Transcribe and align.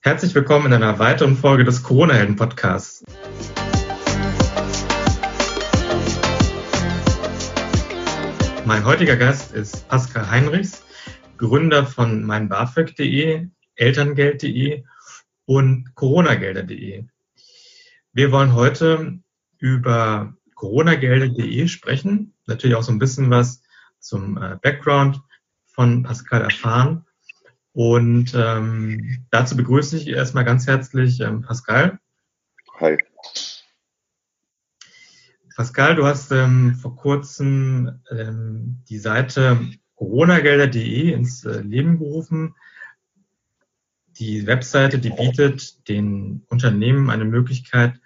Herzlich 0.00 0.32
willkommen 0.32 0.66
in 0.66 0.74
einer 0.74 1.00
weiteren 1.00 1.36
Folge 1.36 1.64
des 1.64 1.82
Corona-Helden-Podcasts. 1.82 3.04
Mein 8.64 8.84
heutiger 8.84 9.16
Gast 9.16 9.52
ist 9.52 9.88
Pascal 9.88 10.30
Heinrichs, 10.30 10.84
Gründer 11.36 11.84
von 11.84 12.22
meinbafög.de, 12.22 13.48
elterngeld.de 13.74 14.84
und 15.46 15.94
coronagelder.de. 15.96 17.04
Wir 18.12 18.32
wollen 18.32 18.54
heute 18.54 19.18
über 19.58 20.32
coronagelder.de 20.54 21.66
sprechen, 21.66 22.34
natürlich 22.46 22.76
auch 22.76 22.84
so 22.84 22.92
ein 22.92 23.00
bisschen 23.00 23.30
was 23.30 23.62
zum 23.98 24.36
äh, 24.36 24.56
Background 24.62 25.20
von 25.66 26.04
Pascal 26.04 26.42
erfahren. 26.42 27.04
Und 27.78 28.34
ähm, 28.34 29.24
dazu 29.30 29.56
begrüße 29.56 29.98
ich 29.98 30.08
erstmal 30.08 30.44
ganz 30.44 30.66
herzlich 30.66 31.20
ähm, 31.20 31.42
Pascal. 31.42 32.00
Hi. 32.80 32.98
Pascal, 35.54 35.94
du 35.94 36.04
hast 36.04 36.32
ähm, 36.32 36.74
vor 36.74 36.96
kurzem 36.96 38.00
ähm, 38.10 38.82
die 38.88 38.98
Seite 38.98 39.60
coronagelder.de 39.94 41.12
ins 41.12 41.44
äh, 41.44 41.60
Leben 41.60 42.00
gerufen. 42.00 42.56
Die 44.08 44.44
Webseite, 44.48 44.98
die 44.98 45.10
bietet 45.10 45.88
den 45.88 46.42
Unternehmen 46.48 47.10
eine 47.10 47.26
Möglichkeit, 47.26 48.00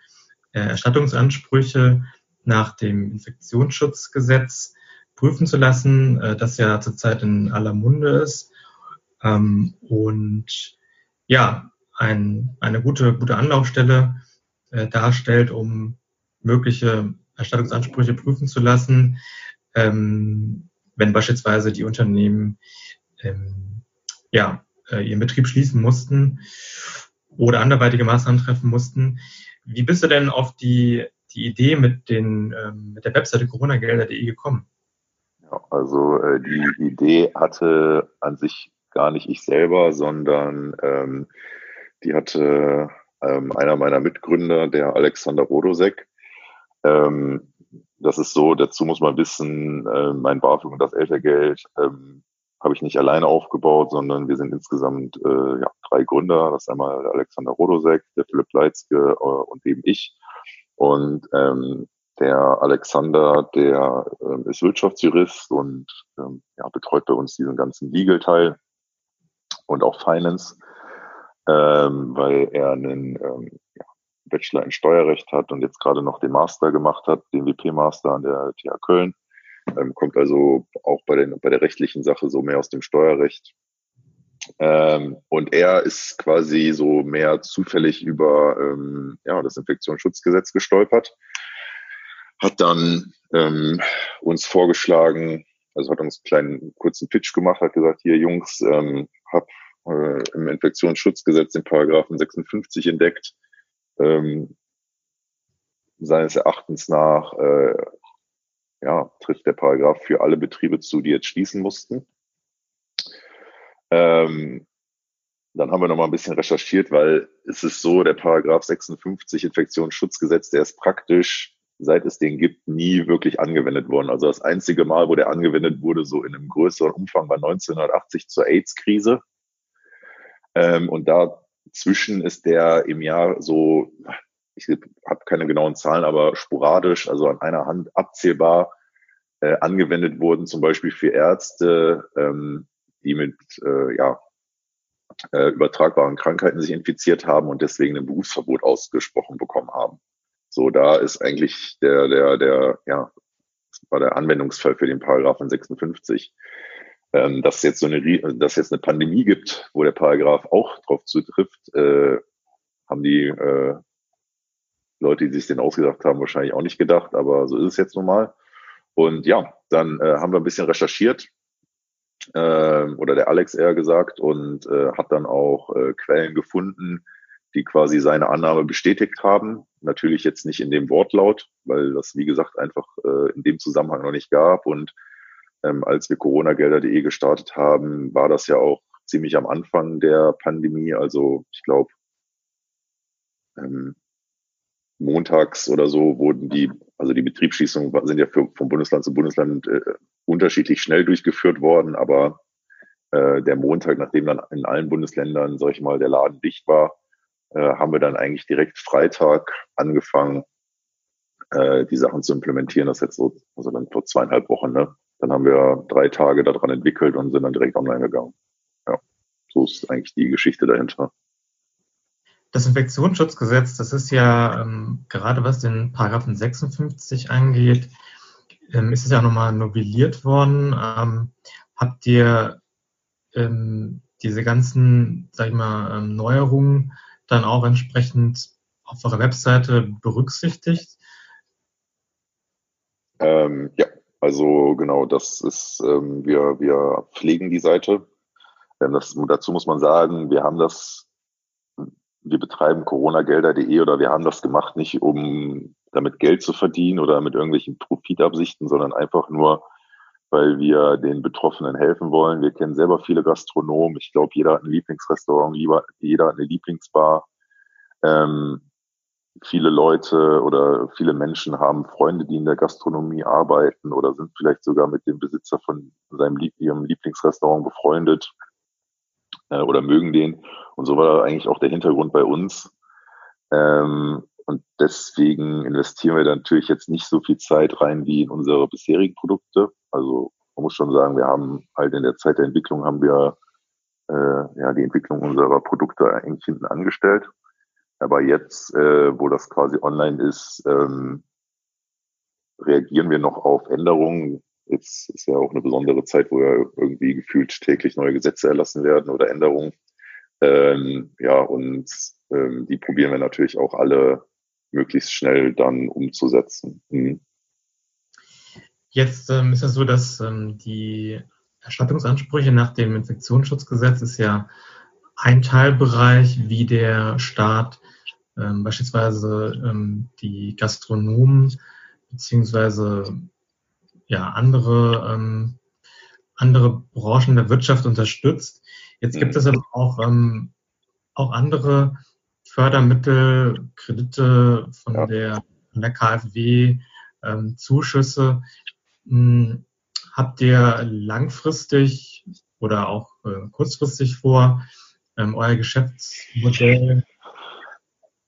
äh, 0.52 0.60
Erstattungsansprüche 0.60 2.04
nach 2.44 2.76
dem 2.76 3.10
Infektionsschutzgesetz 3.10 4.74
prüfen 5.14 5.46
zu 5.46 5.56
lassen, 5.56 6.20
äh, 6.20 6.36
das 6.36 6.58
ja 6.58 6.78
zurzeit 6.78 7.22
in 7.22 7.50
aller 7.50 7.72
Munde 7.72 8.18
ist 8.18 8.51
ähm, 9.22 9.74
und 9.80 10.78
ja, 11.26 11.70
ein, 11.96 12.56
eine 12.60 12.82
gute, 12.82 13.16
gute 13.16 13.36
Anlaufstelle 13.36 14.16
äh, 14.70 14.88
darstellt, 14.88 15.50
um 15.50 15.98
mögliche 16.40 17.14
Erstattungsansprüche 17.36 18.14
prüfen 18.14 18.46
zu 18.46 18.60
lassen, 18.60 19.18
ähm, 19.74 20.68
wenn 20.96 21.12
beispielsweise 21.12 21.72
die 21.72 21.84
Unternehmen 21.84 22.58
ähm, 23.22 23.82
ja, 24.30 24.64
äh, 24.90 25.06
ihren 25.06 25.20
Betrieb 25.20 25.46
schließen 25.46 25.80
mussten 25.80 26.40
oder 27.28 27.60
anderweitige 27.60 28.04
Maßnahmen 28.04 28.40
treffen 28.40 28.68
mussten. 28.68 29.18
Wie 29.64 29.82
bist 29.82 30.02
du 30.02 30.08
denn 30.08 30.28
auf 30.28 30.56
die, 30.56 31.06
die 31.34 31.46
Idee 31.46 31.76
mit, 31.76 32.08
den, 32.08 32.52
ähm, 32.52 32.94
mit 32.94 33.04
der 33.04 33.14
Webseite 33.14 33.46
coronagelder.de 33.46 34.24
gekommen? 34.24 34.66
Also 35.70 36.20
äh, 36.22 36.40
die 36.40 36.84
Idee 36.84 37.30
hatte 37.34 38.10
an 38.20 38.36
sich 38.36 38.72
gar 38.92 39.10
nicht 39.10 39.28
ich 39.28 39.42
selber, 39.42 39.92
sondern 39.92 40.76
ähm, 40.82 41.28
die 42.04 42.14
hatte 42.14 42.90
ähm, 43.22 43.52
einer 43.56 43.76
meiner 43.76 44.00
Mitgründer, 44.00 44.68
der 44.68 44.94
Alexander 44.96 45.44
Rodosek, 45.44 46.06
ähm, 46.84 47.52
das 47.98 48.18
ist 48.18 48.34
so, 48.34 48.54
dazu 48.54 48.84
muss 48.84 49.00
man 49.00 49.16
wissen, 49.16 49.86
äh, 49.86 50.12
mein 50.12 50.40
BAföG 50.40 50.72
und 50.72 50.82
das 50.82 50.92
Eltergeld 50.92 51.62
ähm, 51.78 52.24
habe 52.60 52.74
ich 52.74 52.82
nicht 52.82 52.98
alleine 52.98 53.26
aufgebaut, 53.26 53.90
sondern 53.90 54.28
wir 54.28 54.36
sind 54.36 54.52
insgesamt 54.52 55.16
äh, 55.24 55.60
ja, 55.60 55.70
drei 55.88 56.04
Gründer. 56.04 56.50
Das 56.52 56.64
ist 56.64 56.68
einmal 56.68 57.02
der 57.02 57.12
Alexander 57.12 57.52
Rodosek, 57.52 58.04
der 58.16 58.24
Philipp 58.24 58.52
Leitzke 58.52 58.96
äh, 58.96 59.24
und 59.24 59.64
eben 59.66 59.82
ich. 59.84 60.16
Und 60.76 61.28
ähm, 61.32 61.88
der 62.20 62.58
Alexander, 62.60 63.48
der 63.54 64.04
ähm, 64.20 64.44
ist 64.48 64.62
Wirtschaftsjurist 64.62 65.50
und 65.50 65.86
ähm, 66.18 66.42
ja, 66.58 66.68
betreut 66.68 67.04
bei 67.06 67.14
uns 67.14 67.36
diesen 67.36 67.56
ganzen 67.56 67.92
Legal-Teil 67.92 68.56
und 69.66 69.82
auch 69.82 70.02
Finance, 70.02 70.56
ähm, 71.48 72.14
weil 72.16 72.48
er 72.52 72.72
einen 72.72 73.16
ähm, 73.16 73.50
ja, 73.74 73.84
Bachelor 74.26 74.64
in 74.64 74.72
Steuerrecht 74.72 75.30
hat 75.32 75.52
und 75.52 75.62
jetzt 75.62 75.78
gerade 75.80 76.02
noch 76.02 76.20
den 76.20 76.32
Master 76.32 76.72
gemacht 76.72 77.06
hat, 77.06 77.22
den 77.32 77.46
WP-Master 77.46 78.10
an 78.10 78.22
der 78.22 78.52
TH 78.56 78.80
Köln. 78.80 79.14
Ähm, 79.76 79.94
kommt 79.94 80.16
also 80.16 80.66
auch 80.82 81.00
bei, 81.06 81.16
den, 81.16 81.38
bei 81.40 81.50
der 81.50 81.60
rechtlichen 81.60 82.02
Sache 82.02 82.28
so 82.28 82.42
mehr 82.42 82.58
aus 82.58 82.68
dem 82.68 82.82
Steuerrecht. 82.82 83.54
Ähm, 84.58 85.18
und 85.28 85.54
er 85.54 85.82
ist 85.82 86.18
quasi 86.18 86.72
so 86.72 87.02
mehr 87.02 87.42
zufällig 87.42 88.02
über 88.02 88.56
ähm, 88.58 89.18
ja, 89.24 89.40
das 89.42 89.56
Infektionsschutzgesetz 89.56 90.52
gestolpert, 90.52 91.14
hat 92.40 92.60
dann 92.60 93.12
ähm, 93.32 93.80
uns 94.20 94.44
vorgeschlagen, 94.44 95.44
also 95.74 95.90
hat 95.90 96.00
uns 96.00 96.18
einen 96.18 96.24
kleinen 96.24 96.74
kurzen 96.76 97.08
Pitch 97.08 97.32
gemacht, 97.32 97.60
hat 97.60 97.72
gesagt, 97.72 98.00
hier 98.02 98.16
Jungs, 98.16 98.60
ähm, 98.60 99.08
hab 99.32 99.48
äh, 99.86 100.22
im 100.34 100.48
Infektionsschutzgesetz 100.48 101.52
den 101.52 101.64
Paragraphen 101.64 102.18
56 102.18 102.86
entdeckt, 102.86 103.34
ähm, 103.98 104.56
seines 105.98 106.36
Erachtens 106.36 106.88
nach 106.88 107.32
äh, 107.34 107.74
ja, 108.82 109.10
trifft 109.20 109.46
der 109.46 109.52
Paragraph 109.52 110.02
für 110.02 110.20
alle 110.20 110.36
Betriebe 110.36 110.80
zu, 110.80 111.00
die 111.00 111.10
jetzt 111.10 111.26
schließen 111.26 111.62
mussten. 111.62 112.04
Ähm, 113.90 114.66
dann 115.54 115.70
haben 115.70 115.80
wir 115.80 115.88
noch 115.88 115.96
mal 115.96 116.06
ein 116.06 116.10
bisschen 116.10 116.34
recherchiert, 116.34 116.90
weil 116.90 117.28
es 117.46 117.62
ist 117.62 117.80
so, 117.80 118.02
der 118.02 118.14
Paragraph 118.14 118.64
56 118.64 119.44
Infektionsschutzgesetz, 119.44 120.50
der 120.50 120.62
ist 120.62 120.76
praktisch, 120.78 121.56
seit 121.84 122.04
es 122.06 122.18
den 122.18 122.38
gibt, 122.38 122.66
nie 122.68 123.06
wirklich 123.06 123.40
angewendet 123.40 123.88
worden. 123.88 124.10
Also 124.10 124.26
das 124.26 124.40
einzige 124.40 124.84
Mal, 124.84 125.08
wo 125.08 125.14
der 125.14 125.28
angewendet 125.28 125.82
wurde, 125.82 126.04
so 126.04 126.24
in 126.24 126.34
einem 126.34 126.48
größeren 126.48 126.92
Umfang, 126.92 127.28
war 127.28 127.36
1980 127.36 128.28
zur 128.28 128.46
AIDS-Krise. 128.46 129.20
Ähm, 130.54 130.88
und 130.88 131.08
da 131.08 131.42
Zwischen 131.72 132.22
ist 132.22 132.44
der 132.44 132.86
im 132.86 133.00
Jahr 133.00 133.40
so, 133.40 133.92
ich 134.56 134.68
habe 134.68 135.20
keine 135.24 135.46
genauen 135.46 135.74
Zahlen, 135.74 136.04
aber 136.04 136.36
sporadisch, 136.36 137.08
also 137.08 137.28
an 137.28 137.40
einer 137.40 137.66
Hand 137.66 137.88
abzählbar 137.96 138.72
äh, 139.40 139.56
angewendet 139.60 140.20
wurden, 140.20 140.46
zum 140.46 140.60
Beispiel 140.60 140.90
für 140.90 141.08
Ärzte, 141.08 142.08
ähm, 142.16 142.66
die 143.04 143.14
mit 143.14 143.36
äh, 143.64 143.96
ja, 143.96 144.20
äh, 145.32 145.50
übertragbaren 145.50 146.16
Krankheiten 146.16 146.60
sich 146.60 146.70
infiziert 146.70 147.26
haben 147.26 147.48
und 147.48 147.62
deswegen 147.62 147.96
ein 147.96 148.06
Berufsverbot 148.06 148.62
ausgesprochen 148.62 149.36
bekommen 149.36 149.70
haben. 149.70 150.00
So, 150.52 150.70
da 150.70 150.96
ist 150.96 151.22
eigentlich 151.22 151.78
der, 151.80 152.08
der, 152.08 152.36
der, 152.36 152.78
ja, 152.86 153.10
war 153.90 154.00
der 154.00 154.16
Anwendungsfall 154.16 154.76
für 154.76 154.86
den 154.86 155.00
Paragraphen 155.00 155.48
56 155.48 156.32
ähm, 157.12 157.42
dass 157.42 157.62
jetzt 157.62 157.80
so 157.80 157.86
eine, 157.86 158.00
dass 158.34 158.56
jetzt 158.56 158.72
eine 158.72 158.80
Pandemie 158.80 159.24
gibt, 159.24 159.70
wo 159.74 159.84
der 159.84 159.92
Paragraph 159.92 160.46
auch 160.50 160.78
drauf 160.80 161.04
zutrifft, 161.04 161.74
äh, 161.74 162.18
haben 162.88 163.02
die 163.02 163.26
äh, 163.26 163.76
Leute, 165.00 165.26
die 165.26 165.34
sich 165.34 165.46
den 165.46 165.60
ausgedacht 165.60 166.04
haben, 166.04 166.20
wahrscheinlich 166.20 166.54
auch 166.54 166.62
nicht 166.62 166.78
gedacht, 166.78 167.14
aber 167.14 167.48
so 167.48 167.58
ist 167.58 167.72
es 167.72 167.76
jetzt 167.76 167.96
nun 167.96 168.06
mal. 168.06 168.32
Und 168.94 169.26
ja, 169.26 169.52
dann 169.68 170.00
äh, 170.00 170.16
haben 170.16 170.32
wir 170.32 170.40
ein 170.40 170.44
bisschen 170.44 170.66
recherchiert, 170.66 171.28
äh, 172.34 172.84
oder 172.84 173.14
der 173.14 173.28
Alex 173.28 173.54
eher 173.54 173.74
gesagt, 173.74 174.20
und 174.20 174.66
äh, 174.66 174.92
hat 174.92 175.12
dann 175.12 175.26
auch 175.26 175.74
äh, 175.74 175.92
Quellen 175.94 176.34
gefunden, 176.34 177.04
die 177.54 177.64
quasi 177.64 178.00
seine 178.00 178.28
Annahme 178.28 178.64
bestätigt 178.64 179.22
haben. 179.22 179.64
Natürlich 179.80 180.24
jetzt 180.24 180.46
nicht 180.46 180.60
in 180.60 180.70
dem 180.70 180.88
Wortlaut, 180.88 181.48
weil 181.64 181.92
das, 181.92 182.16
wie 182.16 182.24
gesagt, 182.24 182.58
einfach 182.58 182.86
äh, 183.04 183.32
in 183.32 183.42
dem 183.42 183.58
Zusammenhang 183.58 184.02
noch 184.02 184.12
nicht 184.12 184.30
gab. 184.30 184.66
Und 184.66 184.94
ähm, 185.64 185.84
als 185.84 186.08
wir 186.08 186.16
coronagelder.de 186.16 187.02
gestartet 187.02 187.56
haben, 187.56 188.12
war 188.14 188.28
das 188.28 188.46
ja 188.46 188.56
auch 188.56 188.80
ziemlich 189.06 189.36
am 189.36 189.46
Anfang 189.46 190.00
der 190.00 190.34
Pandemie. 190.42 190.94
Also 190.94 191.44
ich 191.52 191.62
glaube, 191.62 191.90
ähm, 193.58 193.94
montags 194.98 195.68
oder 195.68 195.88
so 195.88 196.18
wurden 196.18 196.48
die, 196.48 196.70
also 196.96 197.12
die 197.12 197.22
Betriebsschließungen 197.22 198.06
sind 198.06 198.18
ja 198.18 198.26
für, 198.26 198.48
vom 198.56 198.68
Bundesland 198.68 199.04
zu 199.04 199.12
Bundesland 199.12 199.66
äh, 199.66 199.80
unterschiedlich 200.24 200.80
schnell 200.80 201.04
durchgeführt 201.04 201.60
worden, 201.60 201.96
aber 201.96 202.40
äh, 203.10 203.42
der 203.42 203.56
Montag, 203.56 203.98
nachdem 203.98 204.26
dann 204.26 204.40
in 204.50 204.64
allen 204.64 204.88
Bundesländern, 204.88 205.58
sag 205.58 205.72
ich 205.72 205.80
mal, 205.80 205.98
der 205.98 206.08
Laden 206.08 206.40
dicht 206.40 206.66
war, 206.66 206.92
äh, 207.54 207.74
haben 207.76 207.92
wir 207.92 208.00
dann 208.00 208.16
eigentlich 208.16 208.46
direkt 208.46 208.78
Freitag 208.78 209.52
angefangen, 209.76 210.44
äh, 211.50 211.84
die 211.86 211.96
Sachen 211.96 212.22
zu 212.22 212.32
implementieren. 212.32 212.86
Das 212.86 213.00
jetzt 213.00 213.16
so, 213.16 213.36
also 213.56 213.70
dann 213.70 213.88
vor 213.90 214.04
zweieinhalb 214.04 214.48
Wochen, 214.48 214.72
ne? 214.72 214.94
Dann 215.18 215.32
haben 215.32 215.44
wir 215.44 215.86
drei 215.88 216.08
Tage 216.08 216.42
daran 216.42 216.70
entwickelt 216.70 217.14
und 217.14 217.30
sind 217.30 217.44
dann 217.44 217.52
direkt 217.52 217.76
online 217.76 218.00
gegangen. 218.00 218.34
Ja, 218.88 218.98
so 219.48 219.64
ist 219.64 219.88
eigentlich 219.88 220.14
die 220.14 220.28
Geschichte 220.28 220.66
dahinter. 220.66 221.12
Das 222.50 222.66
Infektionsschutzgesetz, 222.66 223.76
das 223.76 223.92
ist 223.92 224.10
ja 224.10 224.60
ähm, 224.60 225.06
gerade 225.08 225.44
was 225.44 225.60
den 225.60 225.92
Paragraphen 225.92 226.36
56 226.36 227.30
angeht, 227.30 227.88
ähm, 228.72 228.92
ist 228.92 229.04
es 229.04 229.12
ja 229.12 229.22
nochmal 229.22 229.52
novelliert 229.52 230.24
worden. 230.24 230.74
Ähm, 230.78 231.32
habt 231.76 232.06
ihr 232.06 232.60
ähm, 233.34 234.02
diese 234.22 234.44
ganzen, 234.44 235.28
sag 235.32 235.48
ich 235.48 235.54
mal, 235.54 235.98
ähm, 235.98 236.16
Neuerungen 236.16 236.92
dann 237.32 237.44
auch 237.44 237.64
entsprechend 237.64 238.50
auf 238.84 239.04
eurer 239.04 239.18
Webseite 239.18 239.90
berücksichtigt? 240.02 240.96
Ähm, 243.18 243.70
ja, 243.76 243.86
also 244.20 244.76
genau, 244.76 245.06
das 245.06 245.40
ist, 245.40 245.80
ähm, 245.84 246.24
wir, 246.26 246.60
wir 246.60 247.06
pflegen 247.12 247.50
die 247.50 247.60
Seite. 247.60 248.06
Ähm, 248.80 248.92
das, 248.92 249.16
dazu 249.28 249.52
muss 249.52 249.66
man 249.66 249.78
sagen, 249.78 250.30
wir 250.30 250.42
haben 250.42 250.58
das 250.58 251.08
wir 252.24 252.38
betreiben 252.38 252.84
coronagelder.de 252.84 253.80
oder 253.80 253.98
wir 253.98 254.10
haben 254.10 254.24
das 254.24 254.42
gemacht, 254.42 254.76
nicht 254.76 255.02
um 255.02 255.74
damit 255.90 256.18
Geld 256.18 256.42
zu 256.42 256.52
verdienen 256.52 257.00
oder 257.00 257.20
mit 257.20 257.34
irgendwelchen 257.34 257.78
Profitabsichten, 257.78 258.68
sondern 258.68 258.92
einfach 258.92 259.28
nur, 259.28 259.64
weil 260.32 260.58
wir 260.58 260.96
den 260.96 261.20
Betroffenen 261.20 261.76
helfen 261.76 262.10
wollen. 262.10 262.40
Wir 262.40 262.52
kennen 262.52 262.74
selber 262.74 263.00
viele 263.00 263.22
Gastronomen. 263.22 263.98
Ich 264.00 264.12
glaube, 264.12 264.32
jeder 264.34 264.54
hat 264.54 264.64
ein 264.64 264.70
Lieblingsrestaurant, 264.70 265.54
jeder 266.00 266.26
hat 266.26 266.34
eine 266.34 266.46
Lieblingsbar. 266.46 267.26
Ähm, 268.02 268.62
viele 269.44 269.68
Leute 269.68 270.42
oder 270.42 270.88
viele 270.96 271.12
Menschen 271.12 271.58
haben 271.58 271.84
Freunde, 271.84 272.24
die 272.24 272.36
in 272.36 272.46
der 272.46 272.56
Gastronomie 272.56 273.24
arbeiten 273.24 273.92
oder 273.92 274.14
sind 274.14 274.30
vielleicht 274.36 274.64
sogar 274.64 274.86
mit 274.86 275.06
dem 275.06 275.18
Besitzer 275.18 275.58
von 275.66 275.92
seinem 276.10 276.38
ihrem 276.58 276.86
Lieblingsrestaurant 276.86 277.64
befreundet 277.64 278.32
äh, 279.50 279.60
oder 279.60 279.82
mögen 279.82 280.14
den. 280.14 280.42
Und 280.76 280.86
so 280.86 280.96
war 280.96 281.24
eigentlich 281.24 281.46
auch 281.46 281.58
der 281.58 281.68
Hintergrund 281.68 282.12
bei 282.12 282.24
uns. 282.24 282.72
Ähm, 283.52 284.22
und 284.46 284.64
deswegen 284.80 285.66
investieren 285.66 286.16
wir 286.16 286.24
natürlich 286.24 286.68
jetzt 286.68 286.88
nicht 286.88 287.06
so 287.06 287.20
viel 287.20 287.36
Zeit 287.36 287.80
rein 287.82 288.06
wie 288.06 288.22
in 288.22 288.30
unsere 288.30 288.66
bisherigen 288.66 289.14
Produkte. 289.14 289.68
Also 289.92 290.32
man 290.56 290.64
muss 290.64 290.74
schon 290.74 290.92
sagen, 290.92 291.16
wir 291.16 291.26
haben 291.26 291.66
halt 291.76 291.94
in 291.94 292.02
der 292.02 292.16
Zeit 292.16 292.38
der 292.38 292.46
Entwicklung 292.46 292.84
haben 292.84 293.00
wir 293.00 293.36
äh, 294.08 294.60
ja 294.60 294.72
die 294.72 294.82
Entwicklung 294.82 295.20
unserer 295.20 295.60
Produkte 295.60 296.12
eigentlich 296.12 296.44
hinten 296.44 296.66
angestellt. 296.66 297.28
Aber 297.98 298.20
jetzt, 298.20 298.74
äh, 298.74 299.18
wo 299.18 299.28
das 299.28 299.48
quasi 299.48 299.78
online 299.80 300.22
ist, 300.28 300.62
ähm, 300.66 301.22
reagieren 302.60 303.10
wir 303.10 303.18
noch 303.18 303.44
auf 303.44 303.68
Änderungen. 303.68 304.42
Jetzt 304.66 305.10
ist 305.10 305.26
ja 305.28 305.36
auch 305.36 305.50
eine 305.50 305.62
besondere 305.62 306.04
Zeit, 306.04 306.30
wo 306.30 306.40
ja 306.40 306.64
irgendwie 306.76 307.14
gefühlt 307.14 307.50
täglich 307.60 307.96
neue 307.96 308.12
Gesetze 308.12 308.48
erlassen 308.48 308.84
werden 308.84 309.10
oder 309.10 309.30
Änderungen. 309.30 309.72
Ähm, 310.40 311.14
ja, 311.20 311.40
und 311.40 311.88
ähm, 312.30 312.66
die 312.66 312.78
probieren 312.78 313.12
wir 313.12 313.18
natürlich 313.18 313.56
auch 313.58 313.74
alle 313.74 314.24
möglichst 314.72 315.12
schnell 315.12 315.54
dann 315.54 315.88
umzusetzen. 315.88 316.82
Mhm. 316.88 317.20
Jetzt 318.94 319.30
ähm, 319.30 319.54
ist 319.54 319.62
es 319.62 319.72
so, 319.72 319.84
dass 319.84 320.20
ähm, 320.20 320.58
die 320.58 321.18
Erstattungsansprüche 321.62 322.52
nach 322.52 322.74
dem 322.74 322.94
Infektionsschutzgesetz 322.94 324.02
ist 324.02 324.18
ja 324.18 324.48
ein 325.16 325.40
Teilbereich, 325.40 326.48
wie 326.48 326.66
der 326.66 327.18
Staat 327.18 327.80
ähm, 328.36 328.64
beispielsweise 328.64 329.60
ähm, 329.64 330.10
die 330.20 330.56
Gastronomen 330.56 331.58
beziehungsweise 332.10 333.18
ja 334.08 334.28
andere 334.28 335.10
ähm, 335.14 335.58
andere 336.36 336.80
Branchen 336.92 337.36
der 337.36 337.48
Wirtschaft 337.48 337.86
unterstützt. 337.86 338.62
Jetzt 339.00 339.18
gibt 339.18 339.34
es 339.34 339.46
aber 339.46 339.64
auch 339.72 340.00
ähm, 340.06 340.52
auch 341.14 341.32
andere 341.32 341.96
Fördermittel, 342.44 343.70
Kredite 343.76 344.68
von 344.70 344.94
ja. 344.94 345.06
der, 345.06 345.44
von 345.72 345.80
der 345.80 345.92
KfW, 345.92 346.78
ähm, 347.22 347.56
Zuschüsse. 347.56 348.42
Hm, 349.06 349.64
habt 350.12 350.40
ihr 350.40 350.82
langfristig 350.84 352.24
oder 352.58 352.88
auch 352.88 353.10
äh, 353.24 353.48
kurzfristig 353.50 354.16
vor, 354.16 354.62
ähm, 355.16 355.34
euer 355.34 355.56
Geschäftsmodell 355.56 357.04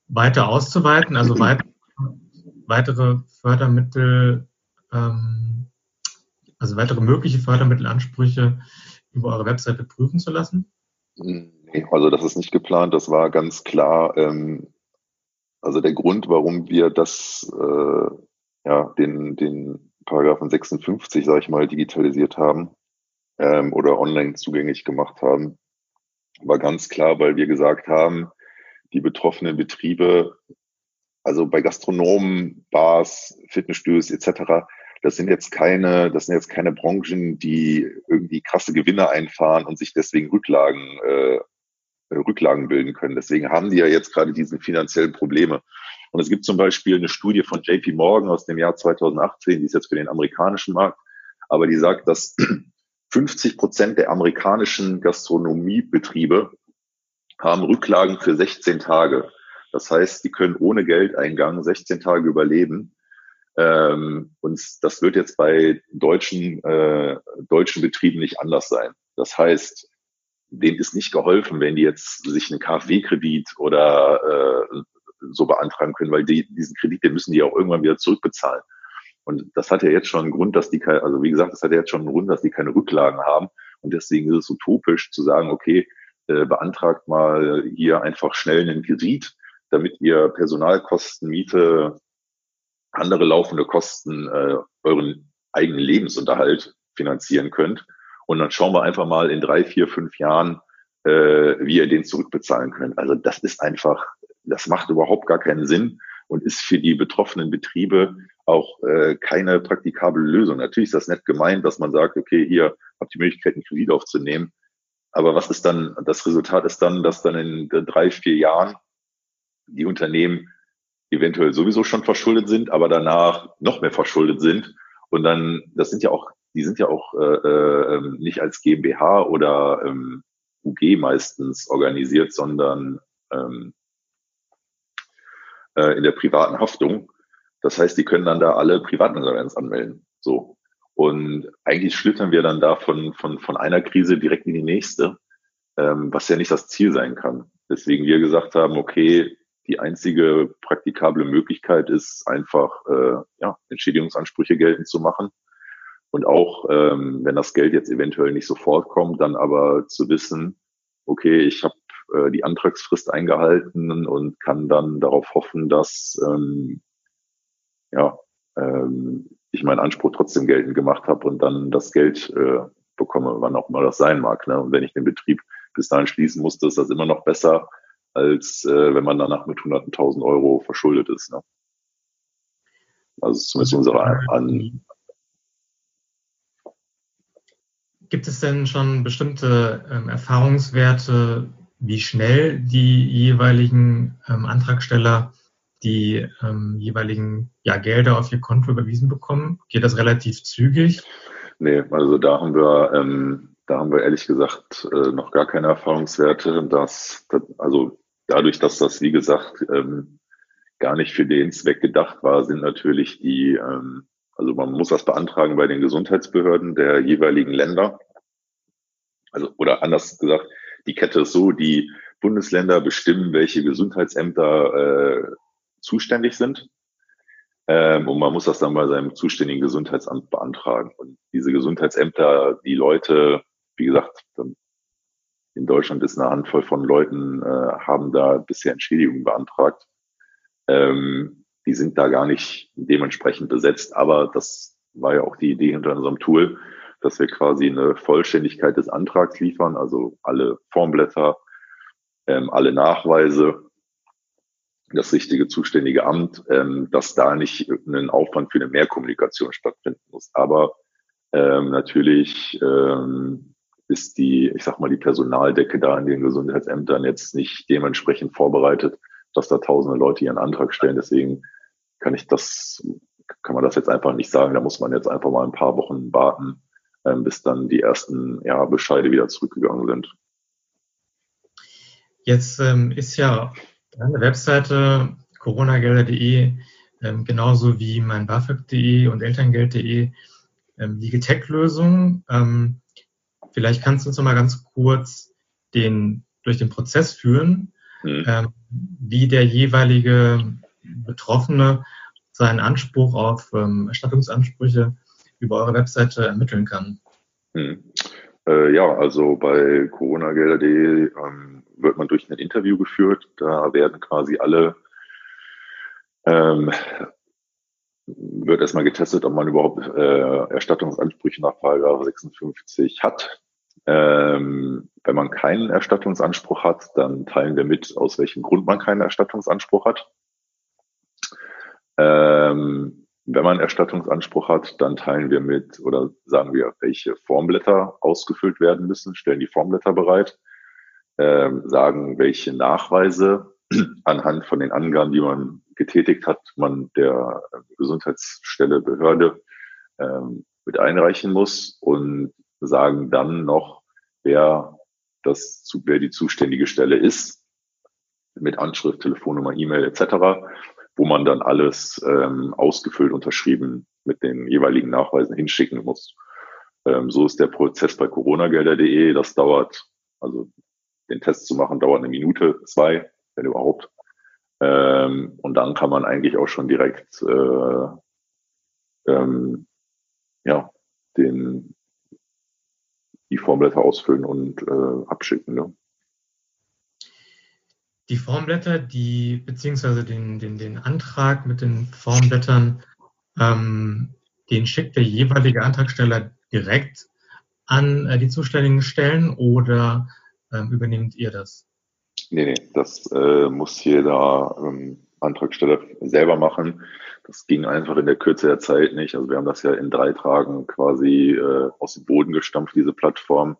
weiter 0.09 0.49
auszuweiten, 0.49 1.17
also 1.17 1.39
weit, 1.39 1.63
weitere 2.67 3.19
Fördermittel, 3.41 4.49
ähm, 4.93 5.71
also 6.59 6.77
weitere 6.77 7.01
mögliche 7.01 7.39
Fördermittelansprüche 7.39 8.59
über 9.13 9.29
eure 9.29 9.47
Webseite 9.47 9.85
prüfen 9.85 10.19
zu 10.19 10.31
lassen? 10.31 10.71
Hm. 11.19 11.53
Also 11.91 12.09
das 12.09 12.23
ist 12.23 12.37
nicht 12.37 12.53
geplant, 12.53 12.95
das 12.95 13.09
war 13.11 13.31
ganz 13.31 13.65
klar. 13.65 14.17
Ähm, 14.17 14.73
also 15.61 15.81
der 15.81 15.93
Grund, 15.93 16.29
warum 16.29 16.69
wir 16.69 16.91
das, 16.91 17.51
äh, 17.53 18.11
ja, 18.65 18.95
den, 18.97 19.35
den 19.35 19.93
Paragraphen 20.05 20.51
56, 20.51 21.25
sage 21.25 21.41
ich 21.41 21.49
mal, 21.49 21.67
digitalisiert 21.67 22.37
haben 22.37 22.71
ähm, 23.39 23.73
oder 23.73 23.99
online 23.99 24.35
zugänglich 24.35 24.85
gemacht 24.85 25.23
haben, 25.23 25.59
war 26.43 26.59
ganz 26.59 26.89
klar, 26.89 27.19
weil 27.19 27.37
wir 27.37 27.47
gesagt 27.47 27.89
haben, 27.89 28.31
die 28.93 29.01
betroffenen 29.01 29.57
Betriebe, 29.57 30.39
also 31.23 31.47
bei 31.47 31.61
Gastronomen, 31.61 32.67
Bars, 32.71 33.39
Fitnessstudios 33.51 34.11
etc., 34.11 34.67
das 35.03 35.17
sind 35.17 35.29
jetzt 35.29 35.51
keine, 35.51 36.11
das 36.11 36.27
sind 36.27 36.35
jetzt 36.35 36.49
keine 36.49 36.73
Branchen, 36.73 37.39
die 37.39 37.87
irgendwie 38.09 38.41
krasse 38.41 38.73
Gewinne 38.73 39.11
einfahren 39.11 39.67
und 39.67 39.79
sich 39.79 39.93
deswegen 39.93 40.31
Rücklagen 40.31 40.99
äh, 41.07 41.41
Rücklagen 42.11 42.69
bilden 42.69 42.95
können. 42.95 43.15
Deswegen 43.15 43.51
haben 43.51 43.71
die 43.71 43.79
ja 43.79 43.87
jetzt 43.87 44.13
gerade 44.13 44.33
diese 44.33 44.59
finanziellen 44.59 45.13
Probleme. 45.13 45.63
Und 46.15 46.21
es 46.21 46.29
gibt 46.29 46.45
zum 46.45 46.57
Beispiel 46.57 46.95
eine 46.95 47.09
Studie 47.09 47.43
von 47.43 47.61
JP 47.61 47.95
Morgan 47.95 48.31
aus 48.31 48.47
dem 48.47 48.57
Jahr 48.57 48.77
2018, 48.77 49.59
die 49.59 49.65
ist 49.65 49.75
jetzt 49.75 49.89
für 49.89 49.97
den 49.97 50.07
amerikanischen 50.07 50.73
Markt, 50.73 50.97
aber 51.49 51.67
die 51.67 51.75
sagt, 51.75 52.07
dass 52.07 52.37
50 53.11 53.57
Prozent 53.59 53.99
der 53.99 54.11
amerikanischen 54.11 55.01
Gastronomiebetriebe 55.01 56.53
haben 57.41 57.65
Rücklagen 57.65 58.21
für 58.21 58.37
16 58.37 58.79
Tage. 58.79 59.29
Das 59.73 59.91
heißt, 59.91 60.23
die 60.23 60.31
können 60.31 60.55
ohne 60.55 60.85
Geldeingang 60.85 61.65
16 61.65 61.99
Tage 61.99 62.29
überleben. 62.29 62.95
Ähm, 63.59 64.37
und 64.41 64.63
das 64.83 65.03
wird 65.03 65.17
jetzt 65.17 65.37
bei 65.37 65.83
deutschen, 65.93 66.63
äh, 66.63 67.17
deutschen 67.49 67.83
Betrieben 67.83 68.21
nicht 68.21 68.39
anders 68.39 68.69
sein. 68.69 68.93
Das 69.17 69.37
heißt, 69.37 69.91
denen 70.51 70.79
ist 70.79 70.95
nicht 70.95 71.11
geholfen, 71.11 71.59
wenn 71.59 71.75
die 71.75 71.83
jetzt 71.83 72.23
sich 72.23 72.53
einen 72.53 72.61
KfW-Kredit 72.61 73.55
oder 73.59 74.69
äh, 74.71 74.83
so 75.33 75.47
beantragen 75.47 75.93
können, 75.95 76.11
weil 76.11 76.25
die, 76.25 76.47
diesen 76.55 76.77
Kredit, 76.77 77.03
den 77.03 77.13
müssen 77.13 77.33
die 77.33 77.43
auch 77.43 77.55
irgendwann 77.55 77.83
wieder 77.83 77.97
zurückbezahlen. 77.97 78.63
Und 79.25 79.51
das 79.55 79.71
hat 79.71 79.83
ja 79.83 79.91
jetzt 79.91 80.09
schon 80.09 80.25
einen 80.25 80.33
Grund, 80.33 80.55
dass 80.55 80.71
die, 80.71 80.79
keine, 80.79 81.03
also 81.03 81.23
wie 81.23 81.31
gesagt, 81.31 81.53
das 81.53 81.63
hat 81.63 81.73
ja 81.73 81.79
jetzt 81.79 81.91
schon 81.91 82.03
einen 82.03 82.13
Grund, 82.13 82.29
dass 82.29 82.43
die 82.43 82.51
keine 82.51 82.75
Rücklagen 82.75 83.21
haben. 83.21 83.49
Und 83.81 83.95
deswegen 83.95 84.33
ist 84.33 84.45
es 84.45 84.51
utopisch 84.51 85.11
zu 85.11 85.23
sagen, 85.23 85.51
okay, 85.51 85.89
äh, 86.27 86.45
beantragt 86.45 87.09
mal 87.09 87.65
hier 87.75 88.03
einfach 88.03 88.35
schnell 88.35 88.69
einen 88.69 88.83
Kredit, 88.83 89.35
damit 89.71 90.01
ihr 90.01 90.29
Personalkosten, 90.29 91.29
Miete, 91.29 91.99
andere 92.93 93.25
laufende 93.25 93.65
Kosten, 93.65 94.29
äh, 94.29 94.57
euren 94.83 95.31
eigenen 95.53 95.81
Lebensunterhalt 95.81 96.75
finanzieren 96.97 97.51
könnt. 97.51 97.87
Und 98.27 98.39
dann 98.39 98.51
schauen 98.51 98.73
wir 98.73 98.83
einfach 98.83 99.07
mal 99.07 99.31
in 99.31 99.41
drei, 99.41 99.65
vier, 99.65 99.89
fünf 99.89 100.19
Jahren, 100.19 100.61
äh, 101.05 101.57
wie 101.61 101.77
ihr 101.77 101.89
den 101.89 102.05
zurückbezahlen 102.05 102.71
könnt. 102.71 102.99
Also 102.99 103.15
das 103.15 103.39
ist 103.41 103.61
einfach, 103.61 104.05
das 104.45 104.67
macht 104.67 104.91
überhaupt 104.91 105.27
gar 105.27 105.39
keinen 105.39 105.67
Sinn 105.67 106.01
und 106.29 106.43
ist 106.43 106.61
für 106.61 106.79
die 106.79 106.95
betroffenen 106.95 107.51
Betriebe 107.51 108.17
auch 108.47 108.83
äh, 108.83 109.17
keine 109.17 109.61
praktikable 109.61 110.23
Lösung. 110.23 110.59
Natürlich 110.59 110.89
ist 110.89 110.95
das 110.95 111.09
nett 111.09 111.25
gemeint, 111.25 111.65
dass 111.65 111.79
man 111.79 111.91
sagt, 111.91 112.17
okay, 112.17 112.47
hier 112.47 112.77
habt 113.01 113.15
die 113.15 113.19
Möglichkeit, 113.19 113.55
einen 113.55 113.65
Kredit 113.65 113.91
aufzunehmen. 113.91 114.53
Aber 115.13 115.35
was 115.35 115.51
ist 115.51 115.65
dann, 115.65 115.97
das 116.05 116.27
Resultat 116.27 116.65
ist 116.65 116.79
dann, 116.83 117.03
dass 117.03 117.23
dann 117.23 117.37
in 117.37 117.69
drei, 117.69 118.11
vier 118.11 118.37
Jahren 118.37 118.75
die 119.67 119.87
Unternehmen 119.87 120.49
eventuell 121.11 121.55
sowieso 121.55 121.85
schon 121.85 122.05
verschuldet 122.05 122.49
sind, 122.49 122.71
aber 122.71 122.89
danach 122.89 123.51
noch 123.61 123.81
mehr 123.81 123.93
verschuldet 123.93 124.41
sind. 124.41 124.75
Und 125.11 125.23
dann, 125.23 125.63
das 125.75 125.91
sind 125.91 126.03
ja 126.03 126.11
auch 126.11 126.33
die 126.55 126.63
sind 126.63 126.79
ja 126.79 126.89
auch 126.89 127.15
äh, 127.15 127.49
äh, 127.49 127.97
ähm, 127.97 128.17
nicht 128.21 128.41
als 128.41 128.63
GmbH 128.63 129.23
oder 129.23 129.83
ähm, 129.85 130.23
UG 130.63 130.97
meistens 130.99 131.69
organisiert, 131.69 132.33
sondern 132.33 133.01
ähm, 133.33 133.75
äh, 135.77 135.97
in 135.97 136.03
der 136.03 136.13
privaten 136.13 136.59
Haftung. 136.59 137.11
Das 137.63 137.79
heißt, 137.79 137.97
die 137.97 138.05
können 138.05 138.25
dann 138.25 138.41
da 138.41 138.55
alle 138.55 138.81
Privatinsolvenz 138.81 139.57
anmelden. 139.57 140.07
So. 140.21 140.57
Und 140.95 141.49
eigentlich 141.65 141.95
schlittern 141.95 142.31
wir 142.31 142.43
dann 142.43 142.61
da 142.61 142.77
von, 142.77 143.15
von, 143.15 143.41
von 143.41 143.57
einer 143.57 143.81
Krise 143.81 144.19
direkt 144.19 144.47
in 144.47 144.55
die 144.55 144.63
nächste, 144.63 145.17
ähm, 145.77 146.13
was 146.13 146.29
ja 146.29 146.37
nicht 146.37 146.51
das 146.51 146.69
Ziel 146.69 146.93
sein 146.93 147.15
kann. 147.15 147.51
Deswegen 147.69 148.05
wir 148.05 148.19
gesagt 148.21 148.55
haben, 148.55 148.77
okay, 148.77 149.37
die 149.67 149.81
einzige 149.81 150.55
praktikable 150.61 151.25
Möglichkeit 151.25 151.89
ist 151.89 152.29
einfach 152.29 152.85
äh, 152.87 153.17
ja, 153.39 153.57
Entschädigungsansprüche 153.71 154.57
geltend 154.57 154.87
zu 154.87 155.01
machen 155.01 155.31
und 156.15 156.25
auch, 156.27 156.67
ähm, 156.71 157.23
wenn 157.25 157.35
das 157.35 157.55
Geld 157.55 157.73
jetzt 157.73 157.91
eventuell 157.91 158.31
nicht 158.31 158.47
sofort 158.47 158.89
kommt, 158.89 159.21
dann 159.21 159.35
aber 159.35 159.89
zu 159.89 160.09
wissen, 160.09 160.61
okay, 161.07 161.41
ich 161.41 161.65
habe 161.65 161.75
äh, 162.13 162.31
die 162.31 162.45
Antragsfrist 162.45 163.13
eingehalten 163.13 164.07
und 164.07 164.41
kann 164.41 164.69
dann 164.69 165.01
darauf 165.01 165.35
hoffen, 165.35 165.69
dass 165.69 166.21
ähm, 166.27 166.83
ja, 167.93 168.19
ähm, 168.57 169.31
ich 169.53 169.63
meinen 169.63 169.79
Anspruch 169.79 170.13
trotzdem 170.15 170.47
geltend 170.47 170.75
gemacht 170.75 171.05
habe 171.05 171.27
und 171.27 171.39
dann 171.41 171.71
das 171.71 171.93
Geld 171.93 172.31
äh, 172.31 172.61
bekomme, 172.97 173.37
wann 173.39 173.57
auch 173.57 173.69
immer 173.69 173.83
das 173.83 173.97
sein 173.97 174.21
mag. 174.21 174.47
Ne? 174.47 174.61
Und 174.61 174.73
wenn 174.73 174.83
ich 174.83 174.93
den 174.93 175.05
Betrieb 175.05 175.41
bis 175.75 175.89
dahin 175.89 176.07
schließen 176.07 176.43
musste, 176.43 176.67
ist 176.67 176.79
das 176.79 176.91
immer 176.91 177.07
noch 177.07 177.25
besser, 177.25 177.69
als 178.13 178.65
äh, 178.65 178.95
wenn 178.95 179.05
man 179.05 179.19
danach 179.19 179.47
mit 179.47 179.63
hunderten 179.63 179.93
tausend 179.93 180.25
Euro 180.25 180.61
verschuldet 180.61 181.09
ist. 181.09 181.31
Ne? 181.33 181.41
Also 183.21 183.41
zumindest 183.41 183.75
unsere 183.75 184.01
an, 184.29 184.85
Gibt 188.15 188.29
es 188.29 188.39
denn 188.39 188.67
schon 188.67 189.03
bestimmte 189.03 189.85
ähm, 189.91 190.09
Erfahrungswerte, 190.09 191.49
wie 191.87 192.01
schnell 192.01 192.61
die 192.61 193.07
jeweiligen 193.09 194.19
ähm, 194.29 194.47
Antragsteller 194.47 195.33
die 195.83 196.27
ähm, 196.43 196.77
jeweiligen 196.79 197.51
ja, 197.63 197.77
Gelder 197.77 198.19
auf 198.19 198.33
ihr 198.33 198.41
Konto 198.41 198.71
überwiesen 198.71 199.09
bekommen? 199.09 199.61
Geht 199.69 199.85
das 199.85 199.99
relativ 199.99 200.43
zügig? 200.43 201.03
Nee, 201.59 201.85
also 201.91 202.17
da 202.17 202.41
haben 202.41 202.55
wir, 202.55 202.93
ähm, 202.95 203.57
da 203.67 203.79
haben 203.79 203.93
wir 203.93 204.03
ehrlich 204.03 204.27
gesagt 204.27 204.89
äh, 204.93 205.13
noch 205.13 205.31
gar 205.31 205.47
keine 205.47 205.69
Erfahrungswerte. 205.69 206.65
Dass, 206.65 207.27
dass, 207.29 207.43
also 207.59 207.99
dadurch, 208.27 208.59
dass 208.59 208.79
das, 208.79 209.03
wie 209.03 209.13
gesagt, 209.13 209.65
ähm, 209.71 210.19
gar 210.79 210.97
nicht 210.97 211.13
für 211.13 211.27
den 211.27 211.53
Zweck 211.53 211.81
gedacht 211.81 212.23
war, 212.23 212.45
sind 212.45 212.63
natürlich 212.63 213.21
die, 213.21 213.55
ähm, 213.55 214.09
also 214.37 214.55
man 214.55 214.73
muss 214.73 214.89
das 214.89 215.05
beantragen 215.05 215.57
bei 215.57 215.67
den 215.67 215.83
Gesundheitsbehörden 215.83 216.75
der 216.75 217.01
jeweiligen 217.01 217.53
Länder. 217.53 217.99
Also, 219.33 219.53
oder 219.59 219.83
anders 219.83 220.19
gesagt, 220.19 220.47
die 220.87 220.95
Kette 220.95 221.21
ist 221.21 221.33
so, 221.33 221.53
die 221.53 221.91
Bundesländer 222.21 222.81
bestimmen, 222.81 223.33
welche 223.33 223.63
Gesundheitsämter 223.63 224.75
äh, 224.75 225.33
zuständig 225.81 226.37
sind. 226.37 226.69
Ähm, 227.67 228.09
und 228.09 228.19
man 228.19 228.33
muss 228.33 228.45
das 228.45 228.59
dann 228.59 228.75
bei 228.75 228.87
seinem 228.87 229.15
zuständigen 229.15 229.63
Gesundheitsamt 229.63 230.31
beantragen. 230.31 230.93
Und 230.97 231.19
diese 231.33 231.53
Gesundheitsämter, 231.53 232.61
die 232.65 232.75
Leute, 232.75 233.43
wie 233.77 233.87
gesagt, 233.87 234.25
in 235.55 235.67
Deutschland 235.67 236.03
ist 236.03 236.19
eine 236.19 236.31
Handvoll 236.31 236.63
von 236.63 236.85
Leuten, 236.85 237.43
äh, 237.43 237.47
haben 237.47 238.13
da 238.13 238.39
bisher 238.39 238.73
Entschädigungen 238.73 239.25
beantragt. 239.25 239.87
Ähm, 240.69 241.45
die 241.67 241.75
sind 241.75 241.97
da 241.97 242.09
gar 242.09 242.27
nicht 242.27 242.71
dementsprechend 242.75 243.49
besetzt, 243.49 243.95
aber 243.97 244.31
das 244.35 244.77
war 244.93 245.15
ja 245.15 245.23
auch 245.23 245.37
die 245.37 245.53
Idee 245.53 245.73
hinter 245.73 245.97
unserem 245.97 246.19
Tool, 246.19 246.59
dass 247.05 247.19
wir 247.19 247.27
quasi 247.27 247.69
eine 247.69 247.97
Vollständigkeit 247.97 248.77
des 248.77 248.89
Antrags 248.89 249.39
liefern, 249.39 249.77
also 249.77 250.17
alle 250.23 250.59
Formblätter, 250.73 251.37
ähm, 252.27 252.51
alle 252.51 252.73
Nachweise 252.73 253.63
das 254.93 255.13
richtige 255.13 255.49
zuständige 255.49 256.07
Amt, 256.07 256.45
ähm, 256.49 256.89
dass 256.91 257.15
da 257.15 257.35
nicht 257.35 257.71
ein 257.87 258.11
Aufwand 258.11 258.53
für 258.53 258.59
eine 258.59 258.69
Mehrkommunikation 258.69 259.53
stattfinden 259.53 260.01
muss. 260.11 260.31
Aber 260.35 260.75
ähm, 261.33 261.71
natürlich 261.71 262.61
ähm, 262.63 263.55
ist 263.89 264.17
die, 264.19 264.51
ich 264.55 264.65
sag 264.65 264.79
mal, 264.79 264.89
die 264.89 264.97
Personaldecke 264.97 265.79
da 265.79 265.99
in 265.99 266.07
den 266.07 266.23
Gesundheitsämtern 266.23 267.05
jetzt 267.05 267.35
nicht 267.35 267.69
dementsprechend 267.69 268.35
vorbereitet, 268.35 268.99
dass 269.35 269.49
da 269.49 269.59
tausende 269.59 269.99
Leute 269.99 270.25
ihren 270.25 270.39
Antrag 270.39 270.73
stellen. 270.73 270.97
Deswegen 270.97 271.43
kann 271.99 272.15
ich 272.15 272.27
das, 272.29 272.83
kann 273.43 273.55
man 273.55 273.65
das 273.65 273.75
jetzt 273.75 273.89
einfach 273.89 274.15
nicht 274.15 274.31
sagen. 274.31 274.55
Da 274.55 274.61
muss 274.61 274.81
man 274.81 274.93
jetzt 274.93 275.09
einfach 275.09 275.31
mal 275.31 275.45
ein 275.45 275.53
paar 275.53 275.77
Wochen 275.77 276.13
warten, 276.13 276.63
bis 277.05 277.43
dann 277.43 277.69
die 277.69 277.81
ersten 277.81 278.41
ja, 278.45 278.65
Bescheide 278.65 279.11
wieder 279.11 279.29
zurückgegangen 279.29 279.87
sind. 279.87 280.15
Jetzt 282.25 282.59
ähm, 282.59 282.91
ist 282.91 283.17
ja 283.17 283.53
eine 283.99 284.21
Webseite 284.21 285.17
coronagelder.de, 285.39 286.55
ähm, 287.03 287.25
genauso 287.25 287.79
wie 287.79 288.01
mein 288.01 288.27
BAföG.de 288.27 289.09
und 289.09 289.23
Elterngeld.de, 289.23 290.11
ähm, 290.79 291.01
die 291.01 291.21
Tech-Lösung. 291.21 292.25
Ähm, 292.31 292.81
vielleicht 293.53 293.83
kannst 293.83 294.07
du 294.07 294.09
uns 294.09 294.17
noch 294.17 294.25
mal 294.25 294.35
ganz 294.35 294.65
kurz 294.65 295.35
den, 295.75 296.25
durch 296.43 296.57
den 296.57 296.71
Prozess 296.71 297.13
führen, 297.13 297.75
mhm. 298.03 298.25
ähm, 298.27 298.49
wie 298.71 299.29
der 299.29 299.45
jeweilige 299.45 300.55
Betroffene 300.83 301.85
seinen 302.33 302.61
Anspruch 302.61 303.15
auf 303.15 303.51
ähm, 303.53 303.89
Erstattungsansprüche 303.89 304.97
über 305.45 305.57
eure 305.57 305.75
Webseite 305.75 306.27
ermitteln 306.27 306.67
kann. 306.67 306.99
Mhm. 307.55 307.85
Äh, 308.47 308.75
ja, 308.75 308.95
also 308.97 309.37
bei 309.37 309.89
coronagelder.de 309.89 311.13
ähm, 311.17 311.63
wird 311.77 311.97
man 311.97 312.09
durch 312.09 312.29
ein 312.31 312.39
Interview 312.39 312.77
geführt. 312.77 313.29
Da 313.37 313.73
werden 313.73 314.01
quasi 314.01 314.39
alle, 314.39 314.77
ähm, 316.27 316.71
wird 318.07 318.61
erstmal 318.61 318.85
getestet, 318.85 319.25
ob 319.25 319.33
man 319.33 319.49
überhaupt 319.49 319.87
äh, 319.97 320.53
Erstattungsansprüche 320.53 321.41
nach 321.41 321.59
Paragraph 321.61 322.05
56 322.05 323.03
hat. 323.03 323.41
Ähm, 323.87 324.89
wenn 325.05 325.15
man 325.15 325.31
keinen 325.31 325.71
Erstattungsanspruch 325.71 326.65
hat, 326.65 326.89
dann 326.97 327.27
teilen 327.27 327.57
wir 327.57 327.65
mit, 327.65 327.97
aus 327.97 328.19
welchem 328.19 328.43
Grund 328.43 328.67
man 328.67 328.79
keinen 328.79 329.03
Erstattungsanspruch 329.03 329.85
hat. 329.85 330.11
Ähm, 331.99 333.04
wenn 333.27 333.45
man 333.45 333.61
Erstattungsanspruch 333.61 334.49
hat, 334.49 334.81
dann 334.81 334.97
teilen 334.97 335.31
wir 335.31 335.41
mit 335.41 335.81
oder 335.81 336.11
sagen 336.27 336.53
wir, 336.53 336.75
welche 336.81 337.17
Formblätter 337.27 337.97
ausgefüllt 338.01 338.61
werden 338.61 338.87
müssen, 338.87 339.15
stellen 339.15 339.41
die 339.41 339.47
Formblätter 339.47 339.93
bereit 339.93 340.39
ähm, 341.19 341.63
sagen, 341.67 342.19
welche 342.19 342.53
Nachweise 342.53 343.55
anhand 344.05 344.47
von 344.47 344.61
den 344.61 344.73
Angaben, 344.73 345.13
die 345.13 345.21
man 345.21 345.63
getätigt 345.77 346.27
hat, 346.27 346.41
man 346.57 346.91
der 346.97 347.43
Gesundheitsstelle, 347.79 348.81
Behörde 348.81 349.43
ähm, 349.99 350.45
mit 350.65 350.79
einreichen 350.79 351.33
muss 351.33 351.79
und 351.81 352.33
sagen 352.61 353.11
dann 353.11 353.45
noch, 353.45 353.83
wer 354.23 354.79
das, 355.23 355.69
wer 355.85 355.99
die 355.99 356.11
zuständige 356.11 356.67
Stelle 356.67 356.97
ist, 356.97 357.43
mit 358.35 358.59
Anschrift, 358.59 359.01
Telefonnummer, 359.01 359.53
E-Mail 359.53 359.85
etc., 359.85 360.15
wo 360.97 361.05
man 361.05 361.25
dann 361.25 361.43
alles 361.43 362.01
ähm, 362.07 362.55
ausgefüllt, 362.55 363.13
unterschrieben 363.13 363.87
mit 364.05 364.23
den 364.23 364.47
jeweiligen 364.47 364.91
Nachweisen 364.91 365.37
hinschicken 365.37 365.85
muss. 365.85 366.15
Ähm, 366.87 367.11
so 367.11 367.27
ist 367.27 367.41
der 367.41 367.47
Prozess 367.49 367.97
bei 367.97 368.07
coronagelder.de. 368.07 369.13
Das 369.13 369.35
dauert, 369.35 369.89
also 370.21 370.51
den 371.09 371.21
Test 371.21 371.47
zu 371.47 371.55
machen, 371.55 371.81
dauert 371.81 371.99
eine 371.99 372.09
Minute, 372.09 372.61
zwei, 372.65 373.11
wenn 373.35 373.47
überhaupt. 373.47 373.91
Ähm, 374.61 375.39
und 375.43 375.55
dann 375.55 375.75
kann 375.75 375.91
man 375.91 376.05
eigentlich 376.05 376.37
auch 376.37 376.49
schon 376.49 376.69
direkt 376.69 377.23
äh, 377.23 377.89
ähm, 379.07 379.67
ja, 380.45 380.71
den, 381.17 381.75
die 383.31 383.39
Formblätter 383.39 383.79
ausfüllen 383.79 384.25
und 384.25 384.63
äh, 384.63 385.09
abschicken. 385.09 385.55
Ne? 385.55 385.75
Die 388.11 388.17
Formblätter, 388.17 388.79
die 388.79 389.39
beziehungsweise 389.39 390.05
den, 390.05 390.39
den, 390.39 390.59
den 390.59 390.79
Antrag 390.79 391.47
mit 391.47 391.61
den 391.61 391.87
Formblättern, 391.87 392.83
ähm, 393.41 394.15
den 394.51 394.67
schickt 394.67 394.97
der 394.97 395.03
jeweilige 395.03 395.63
Antragsteller 395.63 396.31
direkt 396.53 397.07
an 397.67 398.07
äh, 398.07 398.19
die 398.19 398.29
zuständigen 398.29 398.83
Stellen 398.83 399.31
oder 399.31 400.09
ähm, 400.53 400.71
übernehmt 400.71 401.15
ihr 401.15 401.31
das? 401.31 401.67
Nee, 402.31 402.45
nee, 402.45 402.71
das 402.75 403.11
äh, 403.13 403.49
muss 403.49 403.83
jeder 403.85 404.55
ähm, 404.59 404.99
Antragsteller 405.21 405.81
selber 406.01 406.37
machen. 406.37 406.85
Das 407.25 407.47
ging 407.47 407.65
einfach 407.65 407.97
in 407.97 408.07
der 408.07 408.17
Kürze 408.17 408.49
der 408.49 408.59
Zeit 408.59 408.93
nicht. 408.95 409.15
Also 409.15 409.29
wir 409.31 409.39
haben 409.39 409.47
das 409.47 409.63
ja 409.63 409.73
in 409.73 409.91
drei 409.91 410.13
Tagen 410.13 410.67
quasi 410.67 411.31
äh, 411.31 411.71
aus 411.79 411.95
dem 411.95 412.05
Boden 412.05 412.33
gestampft, 412.33 412.77
diese 412.77 412.93
Plattform, 412.93 413.57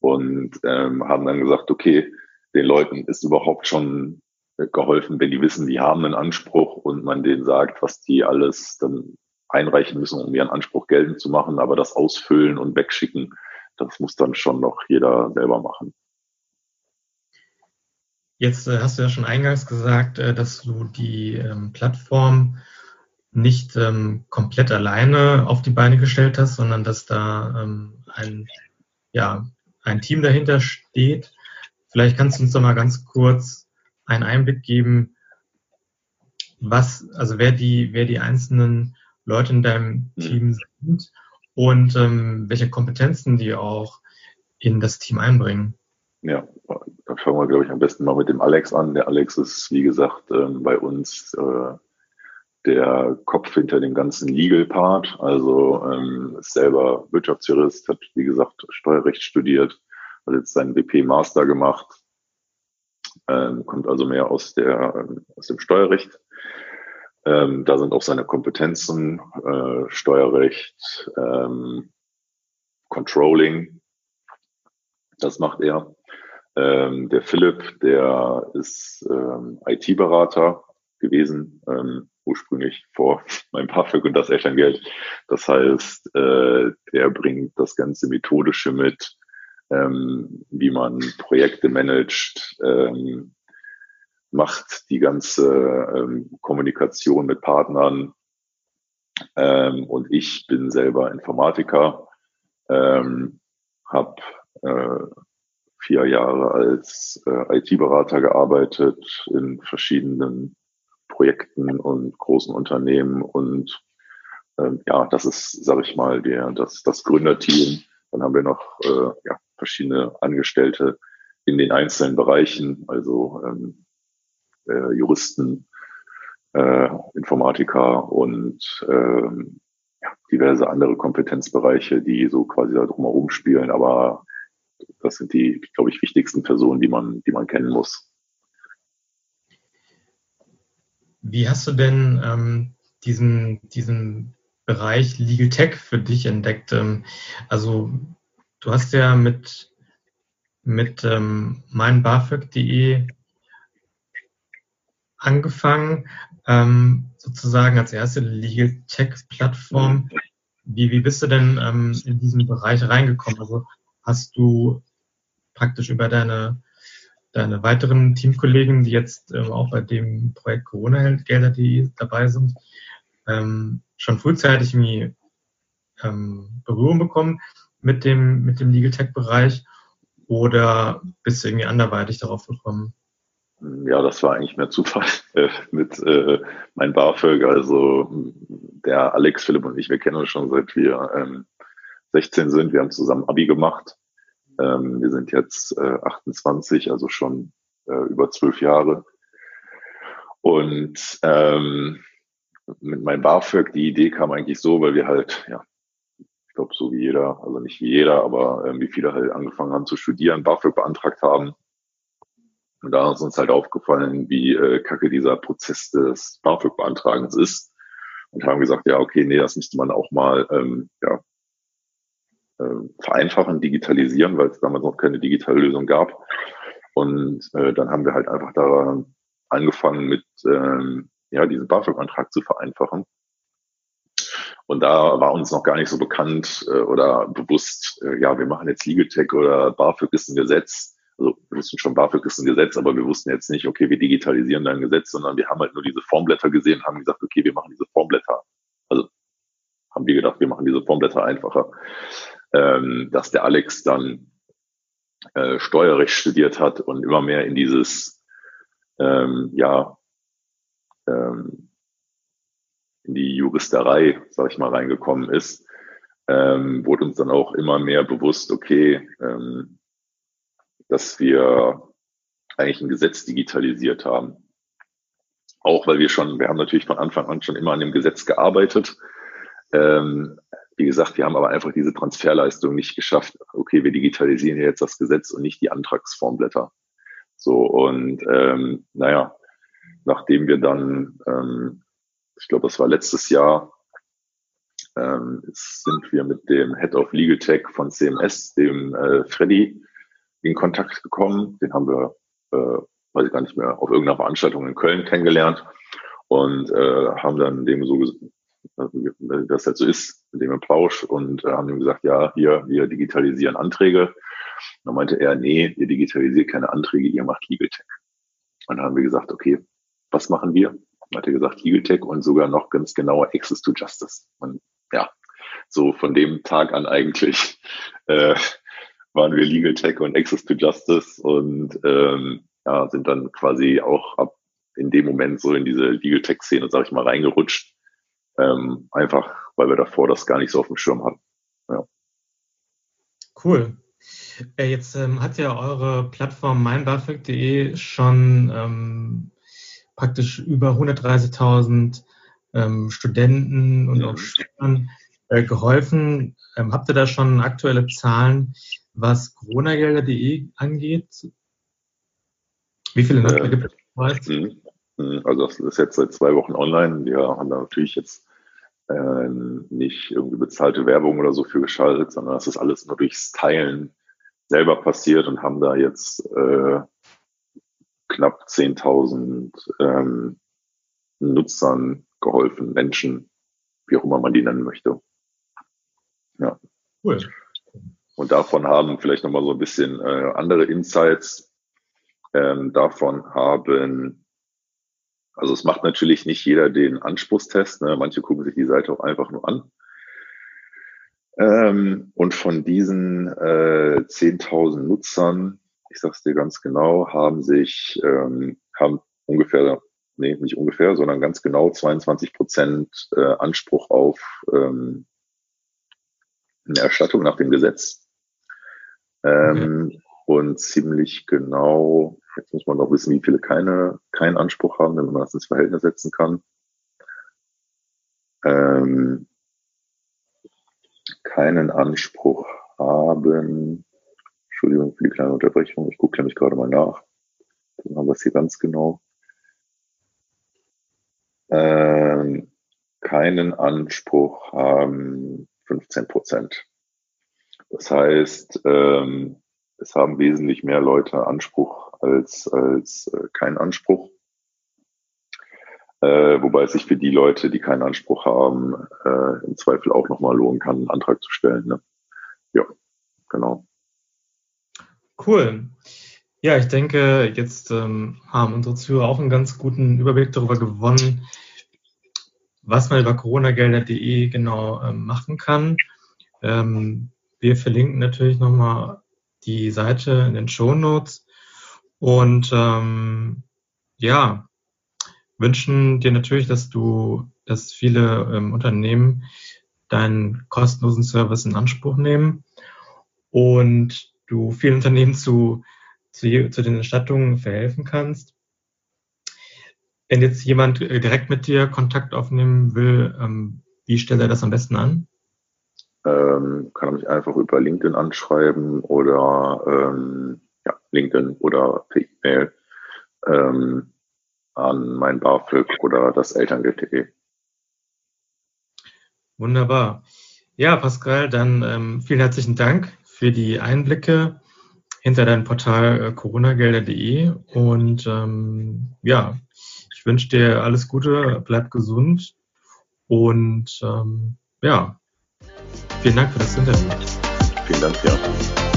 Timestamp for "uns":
32.44-32.52, 50.78-51.34, 190.16-190.30, 213.20-213.38, 235.32-235.50, 267.04-267.16